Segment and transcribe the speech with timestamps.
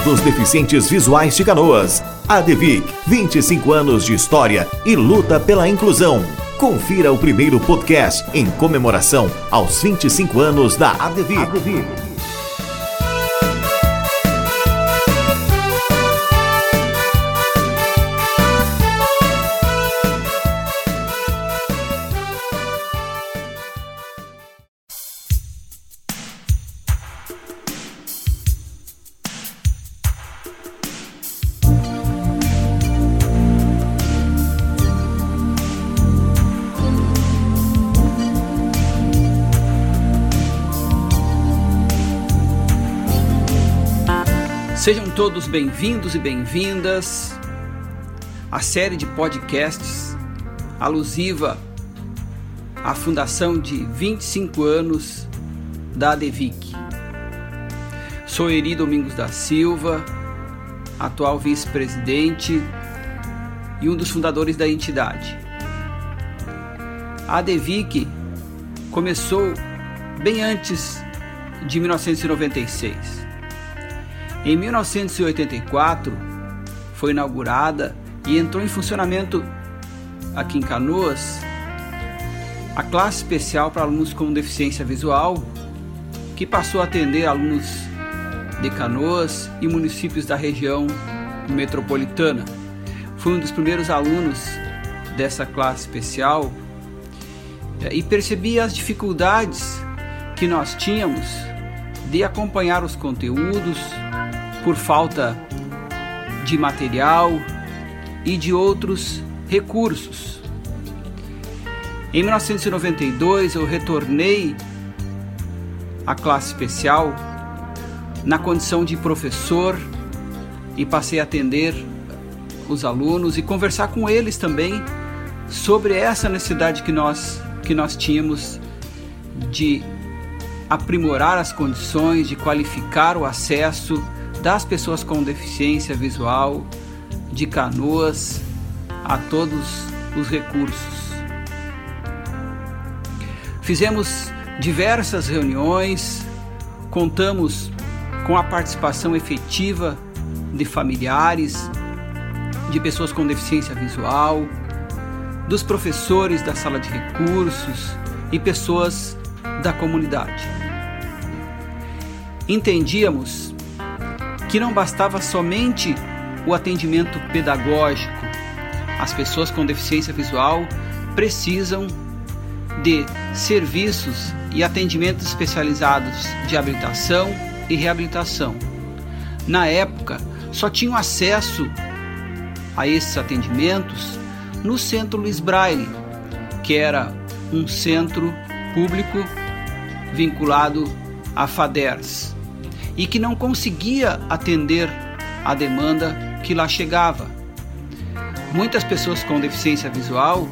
[0.00, 2.02] dos Deficientes Visuais de Canoas.
[2.28, 6.24] ADVIC, 25 anos de história e luta pela inclusão.
[6.58, 12.09] Confira o primeiro podcast em comemoração aos 25 anos da ADVIC.
[44.80, 47.38] Sejam todos bem-vindos e bem-vindas
[48.50, 50.16] à série de podcasts
[50.80, 51.58] alusiva
[52.82, 55.28] à fundação de 25 anos
[55.94, 56.72] da ADEVIC.
[58.26, 60.02] Sou Eri Domingos da Silva,
[60.98, 62.58] atual vice-presidente
[63.82, 65.38] e um dos fundadores da entidade.
[67.28, 68.08] A ADEVIC
[68.90, 69.52] começou
[70.22, 71.02] bem antes
[71.66, 73.28] de 1996
[74.44, 76.12] em 1984,
[76.94, 77.94] foi inaugurada
[78.26, 79.44] e entrou em funcionamento
[80.34, 81.40] aqui em Canoas
[82.74, 85.42] a classe especial para alunos com deficiência visual,
[86.36, 87.66] que passou a atender alunos
[88.62, 90.86] de Canoas e municípios da região
[91.48, 92.44] metropolitana.
[93.18, 94.46] Fui um dos primeiros alunos
[95.16, 96.50] dessa classe especial
[97.82, 99.80] eh, e percebi as dificuldades
[100.36, 101.26] que nós tínhamos
[102.10, 103.78] de acompanhar os conteúdos,
[104.64, 105.36] por falta
[106.44, 107.32] de material
[108.24, 110.40] e de outros recursos.
[112.12, 114.56] Em 1992 eu retornei
[116.06, 117.14] à classe especial
[118.24, 119.78] na condição de professor
[120.76, 121.74] e passei a atender
[122.68, 124.82] os alunos e conversar com eles também
[125.48, 128.60] sobre essa necessidade que nós que nós tínhamos
[129.50, 129.82] de
[130.68, 134.02] aprimorar as condições, de qualificar o acesso
[134.42, 136.64] das pessoas com deficiência visual,
[137.32, 138.40] de canoas,
[139.04, 139.84] a todos
[140.16, 141.10] os recursos.
[143.62, 144.30] Fizemos
[144.60, 146.24] diversas reuniões,
[146.90, 147.70] contamos
[148.26, 149.96] com a participação efetiva
[150.52, 151.70] de familiares,
[152.70, 154.46] de pessoas com deficiência visual,
[155.48, 157.94] dos professores da sala de recursos
[158.32, 159.16] e pessoas
[159.62, 160.48] da comunidade.
[162.48, 163.49] Entendíamos
[164.50, 165.94] que não bastava somente
[166.46, 168.12] o atendimento pedagógico.
[168.98, 170.66] As pessoas com deficiência visual
[171.14, 171.86] precisam
[172.82, 177.32] de serviços e atendimentos especializados de habilitação
[177.68, 178.56] e reabilitação.
[179.46, 180.18] Na época,
[180.52, 181.70] só tinham acesso
[182.76, 184.18] a esses atendimentos
[184.64, 185.88] no Centro Luiz Braille,
[186.64, 187.14] que era
[187.52, 188.34] um centro
[188.74, 189.18] público
[190.12, 190.84] vinculado
[191.36, 192.39] à FADERS
[193.00, 194.90] e que não conseguia atender
[195.42, 197.26] a demanda que lá chegava.
[198.52, 200.46] Muitas pessoas com deficiência visual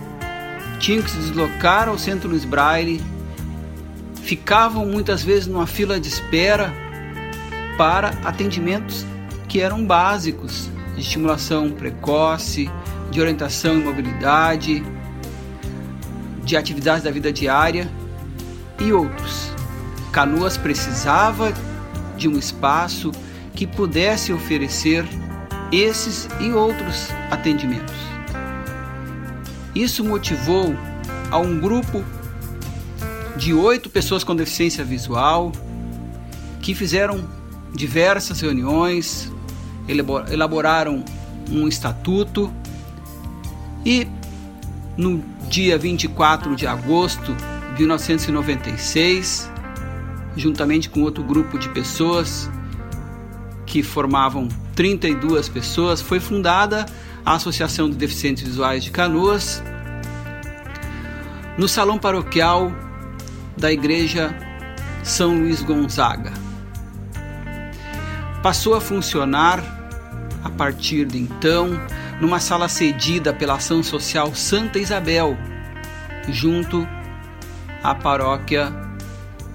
[0.81, 3.03] tinham que se deslocar ao Centro Luiz Braille,
[4.23, 6.73] ficavam muitas vezes numa fila de espera
[7.77, 9.05] para atendimentos
[9.47, 12.71] que eram básicos de estimulação precoce,
[13.11, 14.83] de orientação e mobilidade,
[16.43, 17.87] de atividades da vida diária
[18.81, 19.53] e outros.
[20.13, 21.53] Canoas precisava
[22.19, 23.13] de um espaço
[23.55, 25.07] que pudesse oferecer
[25.73, 27.95] esses e outros atendimentos.
[29.75, 30.75] Isso motivou
[31.31, 32.05] a um grupo
[33.37, 35.53] de oito pessoas com deficiência visual
[36.61, 37.25] que fizeram
[37.75, 39.31] diversas reuniões,
[39.87, 41.05] elaboraram
[41.51, 42.53] um estatuto
[43.85, 44.07] e
[44.97, 47.35] no dia 24 de agosto
[47.75, 49.51] de 1996
[50.37, 52.51] juntamente com outro grupo de pessoas
[53.67, 56.87] que formavam 32 pessoas, foi fundada
[57.25, 59.63] a Associação de Deficientes Visuais de Canoas
[61.59, 62.73] no salão paroquial
[63.57, 64.35] da Igreja
[65.03, 66.33] São Luís Gonzaga.
[68.43, 69.63] Passou a funcionar
[70.43, 71.71] a partir de então
[72.21, 75.37] numa sala cedida pela Ação Social Santa Isabel,
[76.31, 76.89] junto
[77.83, 78.88] à paróquia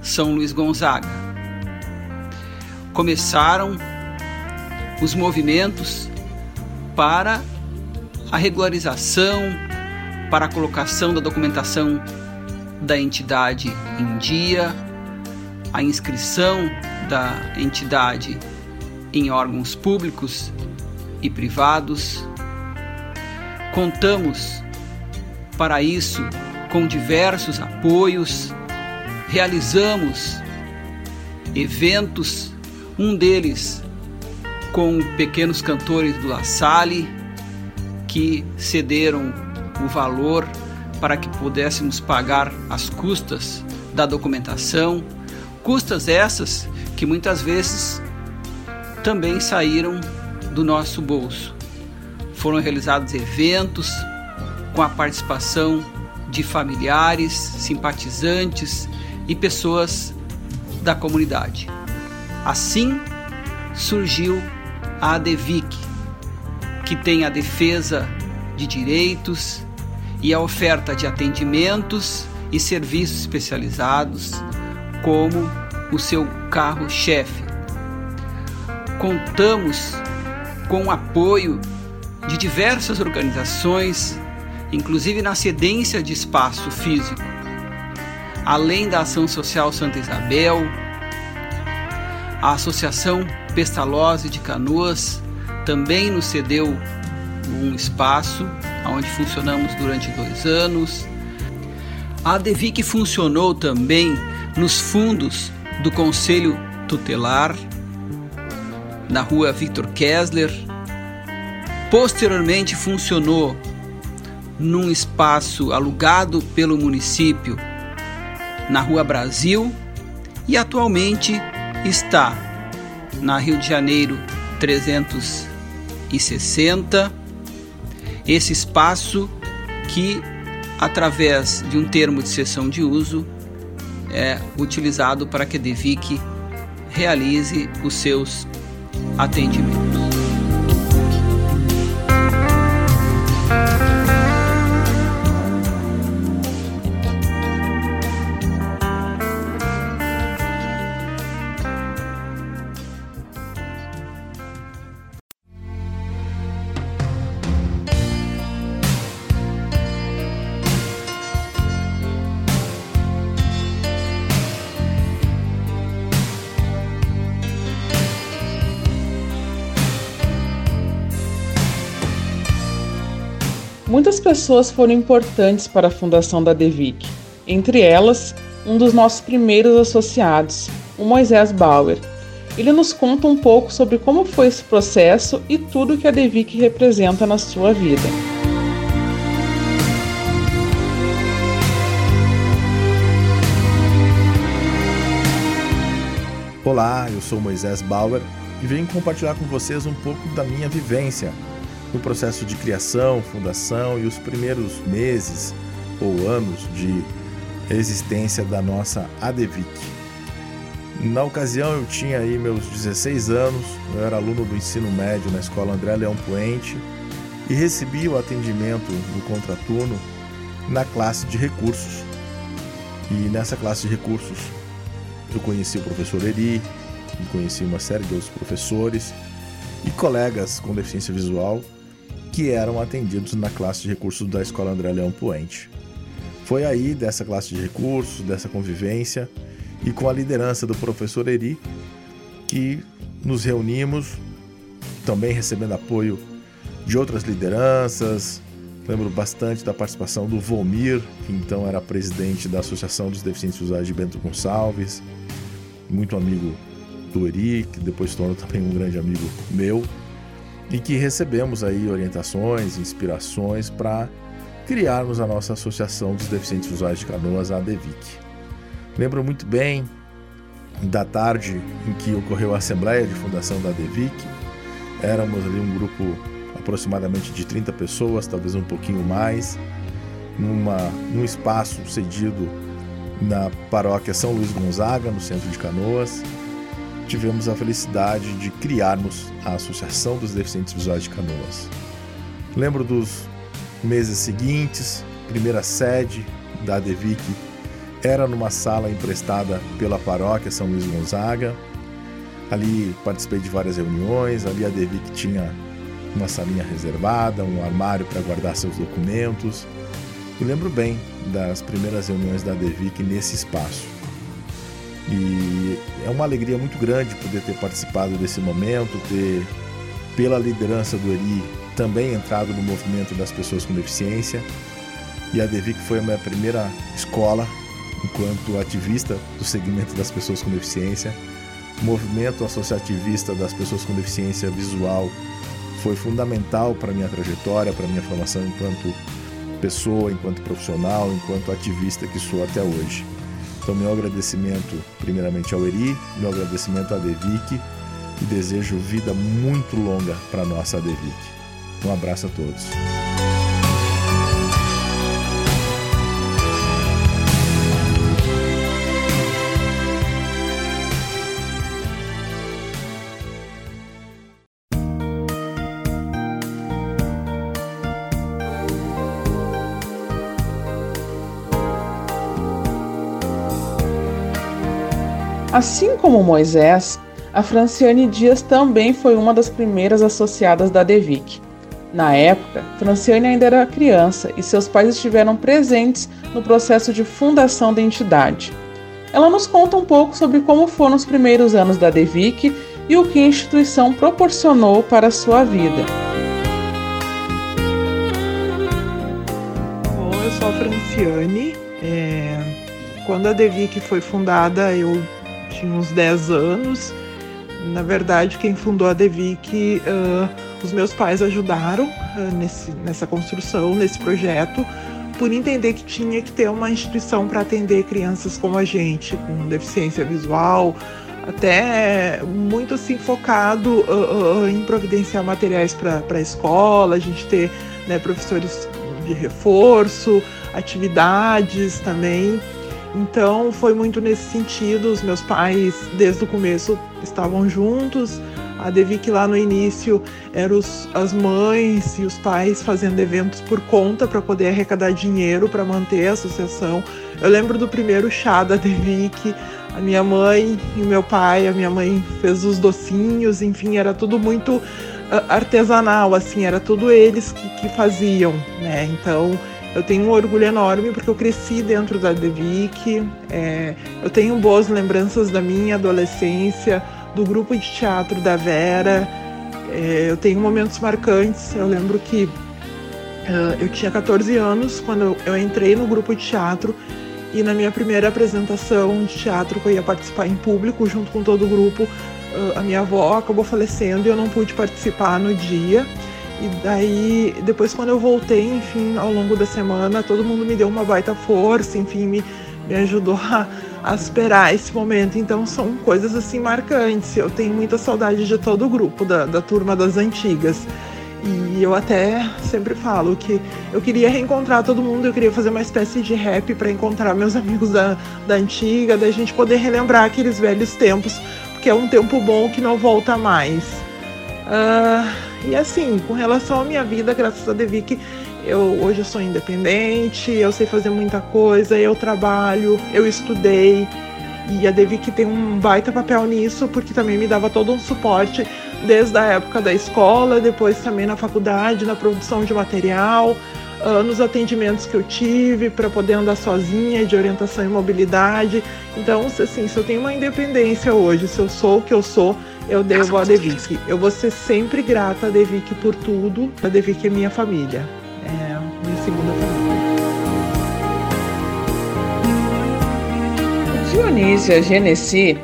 [0.04, 1.08] são Luís Gonzaga.
[2.94, 3.78] Começaram
[5.02, 6.10] os movimentos
[6.96, 7.42] para
[8.32, 9.42] a regularização,
[10.30, 12.02] para a colocação da documentação
[12.82, 14.76] da entidade em dia,
[15.72, 16.70] a inscrição
[17.10, 18.38] da entidade
[19.14, 20.52] em órgãos públicos
[21.22, 22.24] e privados.
[23.74, 24.62] Contamos
[25.58, 26.22] para isso
[26.72, 28.54] com diversos apoios,
[29.34, 30.38] realizamos
[31.56, 32.54] eventos,
[33.00, 33.82] um deles
[34.72, 37.10] com pequenos cantores do La Salle
[38.08, 39.34] que cederam
[39.84, 40.48] o valor
[41.02, 45.04] para que pudéssemos pagar as custas da documentação,
[45.64, 48.00] custas essas que muitas vezes
[49.04, 50.00] também saíram
[50.54, 51.56] do nosso bolso.
[52.36, 53.92] Foram realizados eventos
[54.76, 55.84] com a participação
[56.30, 58.88] de familiares, simpatizantes
[59.28, 60.14] e pessoas
[60.82, 61.70] da comunidade.
[62.46, 63.00] Assim
[63.74, 64.42] surgiu
[65.00, 65.78] a ADEVIC,
[66.86, 68.08] que tem a defesa
[68.56, 69.64] de direitos
[70.22, 74.32] e a oferta de atendimentos e serviços especializados
[75.02, 75.50] como
[75.92, 77.44] o seu carro-chefe.
[79.00, 79.94] Contamos
[80.70, 81.60] com o apoio
[82.28, 84.18] de diversas organizações,
[84.72, 87.33] inclusive na cedência de espaço físico,
[88.46, 90.62] além da Ação Social Santa Isabel,
[92.42, 93.26] a Associação
[93.56, 95.22] Pestalozzi de Canoas
[95.66, 96.78] também nos cedeu
[97.62, 98.46] um espaço
[98.86, 101.06] onde funcionamos durante dois anos.
[102.24, 104.14] A ADEVIC funcionou também
[104.58, 105.52] nos fundos
[105.84, 106.58] do Conselho
[106.88, 107.56] Tutelar,
[109.10, 110.52] na rua Victor Kessler.
[111.90, 113.56] Posteriormente funcionou
[114.60, 117.58] num espaço alugado pelo município
[118.70, 119.74] na Rua Brasil
[120.48, 121.34] e atualmente
[121.86, 122.36] está
[123.22, 124.18] na Rio de Janeiro
[124.60, 127.12] 360.
[128.28, 129.30] Esse espaço
[129.90, 130.22] que,
[130.80, 133.28] através de um termo de cessão de uso,
[134.12, 136.20] é utilizado para que a DEVIC
[136.92, 138.48] realize os seus
[139.18, 139.83] atendimentos.
[174.04, 177.08] Muitas pessoas foram importantes para a fundação da DEVIC,
[177.48, 178.36] entre elas,
[178.68, 181.98] um dos nossos primeiros associados, o Moisés Bauer.
[182.58, 186.60] Ele nos conta um pouco sobre como foi esse processo e tudo que a DEVIC
[186.60, 188.02] representa na sua vida.
[196.66, 198.22] Olá, eu sou Moisés Bauer
[198.62, 201.32] e venho compartilhar com vocês um pouco da minha vivência
[201.94, 205.54] no processo de criação, fundação e os primeiros meses
[206.02, 207.04] ou anos de
[207.70, 209.68] existência da nossa ADEVIC.
[211.02, 215.40] Na ocasião eu tinha aí meus 16 anos, eu era aluno do ensino médio na
[215.40, 216.78] escola André Leão Puente
[217.50, 220.00] e recebi o atendimento do contraturno
[220.70, 222.04] na classe de recursos.
[223.12, 224.38] E nessa classe de recursos
[225.34, 226.62] eu conheci o professor Eri,
[227.32, 229.14] conheci uma série de outros professores
[229.86, 231.62] e colegas com deficiência visual
[232.34, 235.70] que eram atendidos na classe de recursos da Escola André Leão Puente.
[236.46, 239.30] Foi aí, dessa classe de recursos, dessa convivência
[239.86, 241.60] e com a liderança do professor Eri,
[242.48, 242.84] que
[243.24, 244.14] nos reunimos,
[245.06, 246.20] também recebendo apoio
[246.88, 248.42] de outras lideranças.
[248.88, 253.86] Lembro bastante da participação do Volmir, que então era presidente da Associação dos Deficientes Visuais
[253.86, 255.04] de Bento Gonçalves,
[255.88, 256.56] muito amigo
[257.14, 259.84] do Eri, que depois tornou também um grande amigo meu
[260.70, 264.10] e que recebemos aí orientações, inspirações para
[264.66, 268.18] criarmos a nossa Associação dos Deficientes Visuais de Canoas, a ADEVIC.
[268.98, 269.88] Lembro muito bem
[270.84, 274.14] da tarde em que ocorreu a assembleia de fundação da ADEVIC.
[275.02, 276.04] Éramos ali um grupo
[276.58, 279.58] aproximadamente de 30 pessoas, talvez um pouquinho mais,
[280.40, 280.78] numa,
[281.14, 282.50] num espaço cedido
[283.22, 286.24] na paróquia São Luís Gonzaga, no centro de Canoas
[287.08, 291.70] tivemos a felicidade de criarmos a Associação dos Deficientes Visuais de Canoas.
[292.56, 293.28] Lembro dos
[293.84, 296.26] meses seguintes, primeira sede
[296.66, 297.22] da ADEVIC
[298.04, 301.56] era numa sala emprestada pela paróquia São Luís Gonzaga.
[302.52, 305.54] Ali participei de várias reuniões, ali a ADEVIC tinha
[306.16, 309.66] uma salinha reservada, um armário para guardar seus documentos.
[310.40, 311.00] E lembro bem
[311.32, 313.93] das primeiras reuniões da ADEVIC nesse espaço.
[315.10, 319.46] E é uma alegria muito grande poder ter participado desse momento, ter,
[320.16, 321.44] pela liderança do ERI,
[321.76, 324.42] também entrado no movimento das pessoas com deficiência.
[325.34, 327.48] E a Devic foi a minha primeira escola
[328.04, 331.14] enquanto ativista do segmento das pessoas com deficiência.
[331.82, 335.10] O movimento associativista das pessoas com deficiência visual
[335.82, 338.94] foi fundamental para minha trajetória, para minha formação enquanto
[339.60, 343.06] pessoa, enquanto profissional, enquanto ativista que sou até hoje.
[343.64, 347.60] Então, meu agradecimento primeiramente ao Eri, meu agradecimento à Devic
[348.22, 351.16] e desejo vida muito longa para nossa Devic.
[351.86, 353.03] Um abraço a todos.
[375.54, 377.00] Assim como Moisés,
[377.32, 381.40] a Franciane Dias também foi uma das primeiras associadas da DEVIC.
[381.94, 387.72] Na época, Franciane ainda era criança e seus pais estiveram presentes no processo de fundação
[387.72, 388.52] da entidade.
[389.14, 392.52] Ela nos conta um pouco sobre como foram os primeiros anos da DEVIC
[392.90, 395.86] e o que a instituição proporcionou para a sua vida.
[399.96, 401.56] Bom, eu sou a Franciane.
[401.84, 402.40] É...
[403.06, 405.00] Quando a DEVIC foi fundada, eu
[405.54, 406.94] tinha uns 10 anos.
[407.68, 410.30] Na verdade, quem fundou a Devic, uh,
[410.64, 414.66] os meus pais ajudaram uh, nesse, nessa construção, nesse projeto,
[415.18, 419.48] por entender que tinha que ter uma instituição para atender crianças como a gente, com
[419.48, 420.76] deficiência visual,
[421.26, 427.50] até muito assim focado uh, em providenciar materiais para a escola, a gente ter
[427.88, 428.68] né, professores
[429.06, 430.22] de reforço,
[430.54, 432.40] atividades também.
[432.96, 434.92] Então foi muito nesse sentido.
[434.92, 438.22] Os meus pais, desde o começo, estavam juntos.
[438.60, 440.02] A Devic lá no início
[440.34, 445.50] eram os, as mães e os pais fazendo eventos por conta para poder arrecadar dinheiro
[445.50, 446.84] para manter a associação.
[447.22, 449.36] Eu lembro do primeiro chá da Devic,
[449.76, 453.94] a minha mãe e o meu pai, a minha mãe fez os docinhos, enfim, era
[453.94, 454.62] tudo muito
[455.12, 458.86] ah, artesanal, assim, era tudo eles que, que faziam, né?
[458.86, 459.38] Então
[459.76, 463.04] eu tenho um orgulho enorme porque eu cresci dentro da Devic.
[463.30, 466.84] É, eu tenho boas lembranças da minha adolescência,
[467.16, 469.08] do grupo de teatro da Vera.
[469.72, 471.56] É, eu tenho momentos marcantes.
[471.56, 476.76] Eu lembro que uh, eu tinha 14 anos quando eu entrei no grupo de teatro
[477.34, 481.24] e na minha primeira apresentação de teatro que eu ia participar em público junto com
[481.24, 485.34] todo o grupo, uh, a minha avó acabou falecendo e eu não pude participar no
[485.34, 485.84] dia.
[486.44, 490.68] E daí, depois quando eu voltei, enfim, ao longo da semana, todo mundo me deu
[490.68, 492.24] uma baita força, enfim, me,
[492.68, 493.48] me ajudou a,
[493.82, 495.18] a superar esse momento.
[495.18, 497.16] Então são coisas assim marcantes.
[497.16, 500.68] Eu tenho muita saudade de todo o grupo, da, da turma das antigas.
[501.24, 503.40] E eu até sempre falo que
[503.72, 507.38] eu queria reencontrar todo mundo, eu queria fazer uma espécie de rap para encontrar meus
[507.38, 507.96] amigos da,
[508.28, 511.22] da antiga, da gente poder relembrar aqueles velhos tempos,
[511.54, 513.64] porque é um tempo bom que não volta mais.
[514.46, 518.00] Uh, e assim, com relação à minha vida, graças a Devic,
[518.46, 523.88] eu hoje eu sou independente, eu sei fazer muita coisa, eu trabalho, eu estudei.
[524.50, 528.46] E a Devic tem um baita papel nisso, porque também me dava todo um suporte
[528.86, 533.38] desde a época da escola, depois também na faculdade, na produção de material,
[533.82, 538.64] uh, nos atendimentos que eu tive para poder andar sozinha, de orientação e mobilidade.
[538.98, 542.38] Então, assim, se eu tenho uma independência hoje, se eu sou o que eu sou,
[542.70, 543.78] eu devo a Devic.
[543.88, 546.52] Eu vou ser sempre grata a Devic por tudo.
[546.64, 547.88] A Devic é minha família.
[548.26, 549.94] É minha segunda família.
[553.92, 555.38] Dionísio e a Genesi,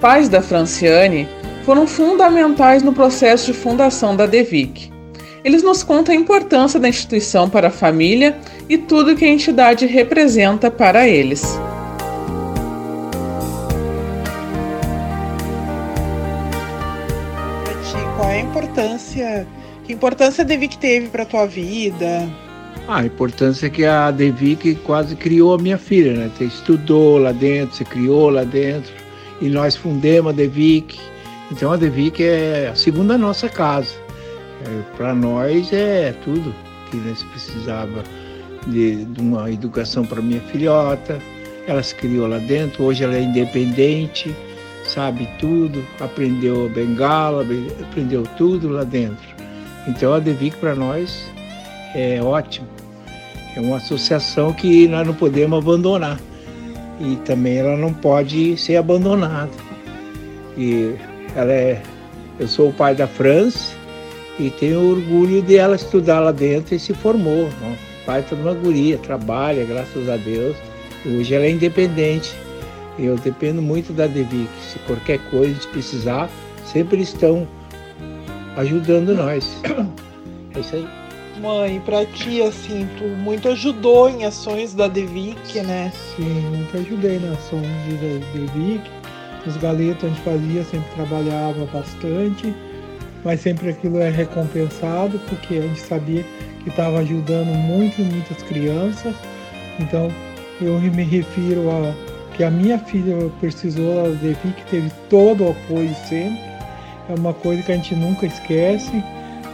[0.00, 1.28] pais da Franciane,
[1.64, 4.90] foram fundamentais no processo de fundação da Devic.
[5.44, 8.38] Eles nos contam a importância da instituição para a família
[8.68, 11.58] e tudo que a entidade representa para eles.
[18.84, 19.46] Importância,
[19.84, 22.28] que importância a Devic teve para tua vida?
[22.88, 26.30] Ah, a importância é que a Devic quase criou a minha filha, né?
[26.36, 28.92] Você estudou lá dentro, você criou lá dentro,
[29.40, 30.98] e nós fundemos a Devic.
[31.50, 33.94] Então a Devic é a segunda nossa casa.
[34.64, 36.54] É, para nós é tudo
[36.90, 38.02] que nós precisava
[38.66, 41.18] de, de uma educação para minha filhota.
[41.66, 44.34] Ela se criou lá dentro, hoje ela é independente
[44.92, 47.44] sabe tudo, aprendeu bengala,
[47.80, 49.26] aprendeu tudo lá dentro.
[49.88, 51.24] Então a Devic para nós
[51.94, 52.68] é ótimo.
[53.56, 56.18] É uma associação que nós não podemos abandonar.
[57.00, 59.50] e também ela não pode ser abandonada.
[60.56, 60.94] E
[61.34, 61.82] ela é,
[62.38, 63.74] eu sou o pai da França
[64.38, 67.48] e tenho orgulho de ela estudar lá dentro e se formou.
[67.60, 67.76] Né?
[68.06, 70.56] Pai de uma guria, trabalha, graças a Deus.
[71.04, 72.34] Hoje ela é independente.
[72.98, 74.50] Eu dependo muito da Devic.
[74.60, 76.30] Se qualquer coisa a precisar,
[76.64, 77.46] sempre estão
[78.56, 79.60] ajudando nós.
[80.54, 80.86] É isso aí.
[81.40, 85.90] Mãe, pra ti, assim, tu muito ajudou em ações da Devic, né?
[86.14, 88.82] Sim, muito ajudei nas ações da Devic.
[89.46, 92.54] Os galetos a gente fazia, sempre trabalhava bastante,
[93.24, 96.24] mas sempre aquilo é recompensado, porque a gente sabia
[96.62, 99.14] que estava ajudando muito, muitas crianças.
[99.80, 100.12] Então,
[100.60, 105.94] eu me refiro a que a minha filha precisou da Devic, teve todo o apoio
[106.08, 106.40] sempre.
[107.08, 109.02] É uma coisa que a gente nunca esquece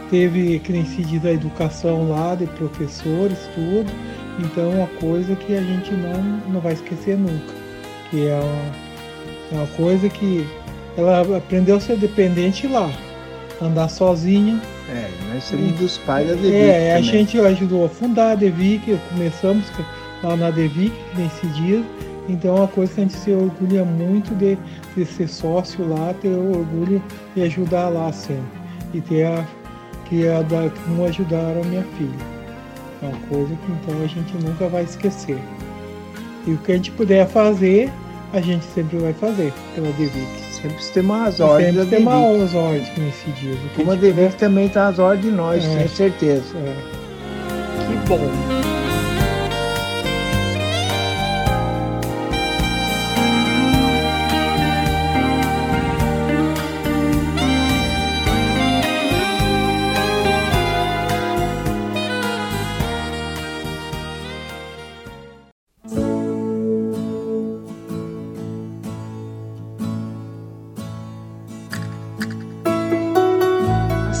[0.09, 3.91] teve que incidir da educação lá, de professores, tudo.
[4.39, 6.21] Então é uma coisa que a gente não,
[6.51, 7.53] não vai esquecer nunca.
[8.09, 8.71] Que é uma,
[9.51, 10.47] é uma coisa que
[10.97, 12.91] ela aprendeu a ser dependente lá,
[13.61, 14.59] andar sozinha.
[14.89, 16.55] É, nós somos dos pais da Devic.
[16.55, 16.91] É, também.
[16.93, 19.65] a gente ajudou a fundar a Devic, começamos
[20.23, 21.83] lá na Devic nesse dia.
[22.29, 24.57] Então é uma coisa que a gente se orgulha muito de,
[24.95, 27.01] de ser sócio lá, ter orgulho
[27.35, 28.59] de ajudar lá sempre.
[28.93, 29.45] E ter a
[30.09, 32.39] que da como ajudaram a minha filha.
[33.01, 35.39] É uma coisa que então a gente nunca vai esquecer.
[36.45, 37.91] E o que a gente puder fazer,
[38.33, 40.27] a gente sempre vai fazer pela Devic.
[40.51, 43.55] Sempre temos as ordens sempre temos as ordens que nesse dia.
[43.75, 45.75] Como a Devic também está ordens de nós, é.
[45.77, 46.57] tenho certeza.
[46.57, 46.75] É.
[47.87, 48.78] Que bom.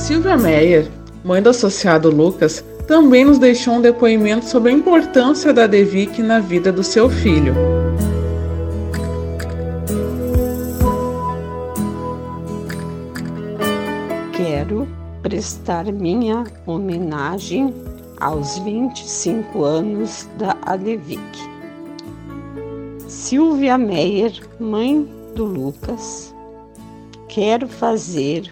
[0.09, 0.89] Silvia Meyer,
[1.23, 6.39] mãe do associado Lucas, também nos deixou um depoimento sobre a importância da Devic na
[6.39, 7.53] vida do seu filho.
[14.35, 14.87] Quero
[15.21, 17.71] prestar minha homenagem
[18.19, 21.21] aos 25 anos da Adevic.
[23.07, 26.33] Silvia Meyer, mãe do Lucas,
[27.27, 28.51] quero fazer